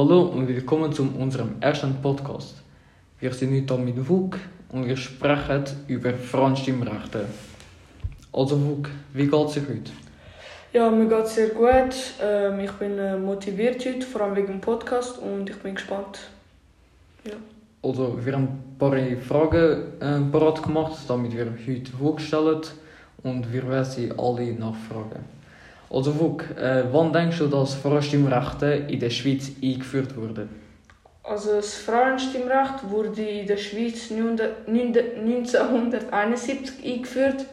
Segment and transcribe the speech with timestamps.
[0.00, 2.62] Hallo und willkommen zu unserem ersten Podcast.
[3.18, 7.24] Wir sind heute mit Vuk und wir sprechen über Frauenstimmrechte.
[8.32, 9.90] Also Vuk, wie geht es dir heute?
[10.72, 11.96] Ja, mir geht es sehr gut.
[12.22, 16.20] Ähm, ich bin äh, motiviert heute, vor allem wegen dem Podcast und ich bin gespannt.
[17.24, 17.34] Ja.
[17.82, 18.96] Also wir haben ein paar
[19.26, 22.62] Fragen äh, parat gemacht, damit wir heute Vuk stellen
[23.24, 25.37] und wir werden sie alle nachfragen.
[25.90, 30.48] Also Vuk, äh, wann denkst du, dass Frauenstimmrechte in der Schweiz eingeführt wurden?
[31.22, 37.44] Also das Frauenstimmrecht wurde in der Schweiz 1971 eingeführt.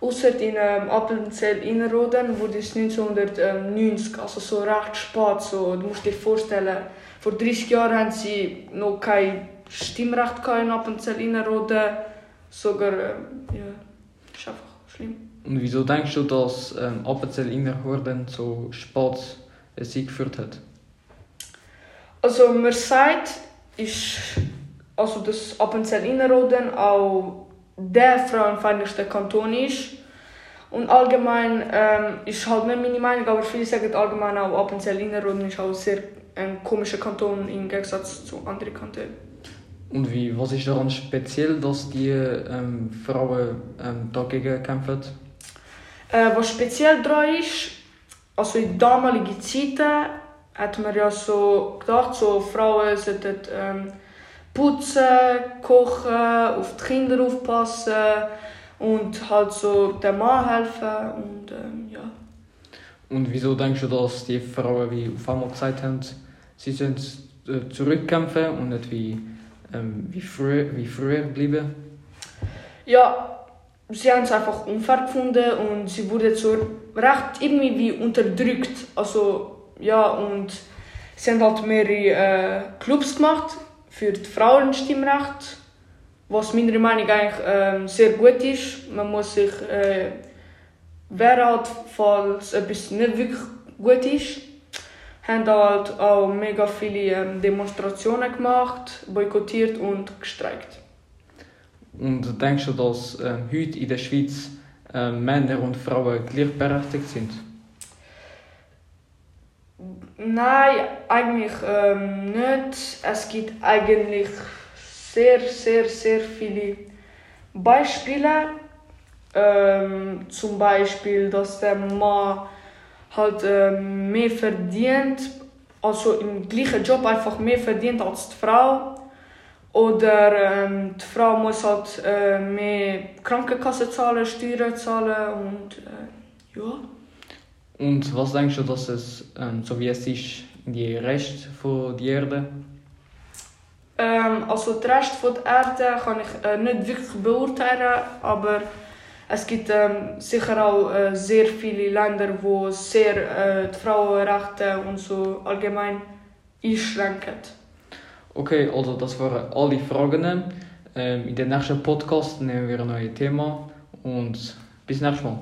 [0.00, 5.42] Außer in ähm, Appenzell Innerrhoden wurde es 1990, also so recht spät.
[5.42, 6.78] So, du musst dir vorstellen,
[7.20, 11.98] vor 30 Jahren haben sie noch kein Stimmrecht in Appenzell Innerrhoden.
[12.48, 13.66] Sogar, ähm, ja,
[14.34, 15.16] ist einfach schlimm.
[15.44, 19.18] Und wieso denkst du, dass ähm, Appenzell Innerrhoden so spät
[19.76, 20.58] es eingeführt hat?
[22.22, 23.30] Also man sagt,
[23.76, 24.18] ist,
[24.96, 29.94] also dass Appenzell Innerrhoden auch der frauenfeindlichste Kanton ist.
[30.70, 35.46] Und allgemein ähm, ist halt nicht meine Meinung, aber viele sagen allgemein auch Appenzell Innerrhoden
[35.46, 36.02] ist auch sehr
[36.36, 39.30] ein komischer Kanton im Gegensatz zu anderen Kantonen.
[39.90, 45.00] Und wie, was ist daran speziell, dass die ähm, Frauen ähm, dagegen kämpfen?
[46.10, 47.72] Äh, was speziell daran ist,
[48.36, 50.06] also in damaligen Zeiten
[50.54, 53.92] hat man ja so gedacht, so Frauen sollten ähm,
[54.54, 55.02] putzen,
[55.62, 57.94] kochen, auf die Kinder aufpassen
[58.78, 62.00] und halt so dem Mann helfen und ähm, ja.
[63.08, 66.00] Und wieso denkst du, dass die Frauen wie auf einmal gesagt haben,
[66.56, 66.96] sie sollen
[67.48, 69.18] äh, zurückkämpfen und nicht wie,
[69.72, 71.74] ähm, wie, früher, wie früher bleiben?
[72.86, 73.46] Ja,
[73.88, 76.56] sie haben es einfach unfair gefunden und sie wurde so
[76.96, 78.86] recht irgendwie wie unterdrückt.
[78.94, 80.52] Also ja, und
[81.16, 83.56] sie haben halt mehrere äh, Clubs gemacht
[83.88, 85.58] für die Frauenstimmrecht,
[86.28, 88.90] was meiner Meinung nach eigentlich ähm, sehr gut ist.
[88.90, 90.12] Man muss sich äh,
[91.10, 93.40] wehren, halt, falls etwas nicht wirklich
[93.78, 94.49] gut ist.
[95.30, 100.80] Haben halt auch mega viele ähm, Demonstrationen gemacht, boykottiert und gestreikt.
[101.96, 104.50] Und denkst du, dass äh, heute in der Schweiz
[104.92, 107.30] äh, Männer und Frauen gleichberechtigt sind?
[110.16, 110.74] Nein,
[111.08, 112.98] eigentlich ähm, nicht.
[113.02, 114.28] Es gibt eigentlich
[114.74, 116.76] sehr, sehr, sehr viele
[117.54, 118.50] Beispiele.
[119.32, 122.48] Ähm, zum Beispiel, dass der Mann
[123.16, 125.20] halt ähm, mehr verdient,
[125.82, 128.96] also im gleichen Job einfach mehr verdient als die Frau.
[129.72, 136.72] Oder ähm, die Frau muss halt äh, mehr Krankenkasse zahlen, Steuern zahlen und äh, ja.
[137.78, 142.06] Und was denkst du, dass es, ähm, so wie es ist, die Rest von der
[142.06, 142.48] Erde?
[143.96, 148.62] Ähm, also den Rest von der Erde kann ich äh, nicht wirklich beurteilen, aber
[149.32, 154.98] es gibt ähm, sicher auch äh, sehr viele Länder, wo sehr äh, die Frauenrechte und
[154.98, 156.02] so allgemein
[156.64, 157.34] einschränken.
[158.34, 160.44] Okay, also das waren alle Fragen.
[160.96, 163.70] Ähm, in der nächsten Podcast nehmen wir ein neues Thema
[164.02, 165.38] und bis nächstes Mal.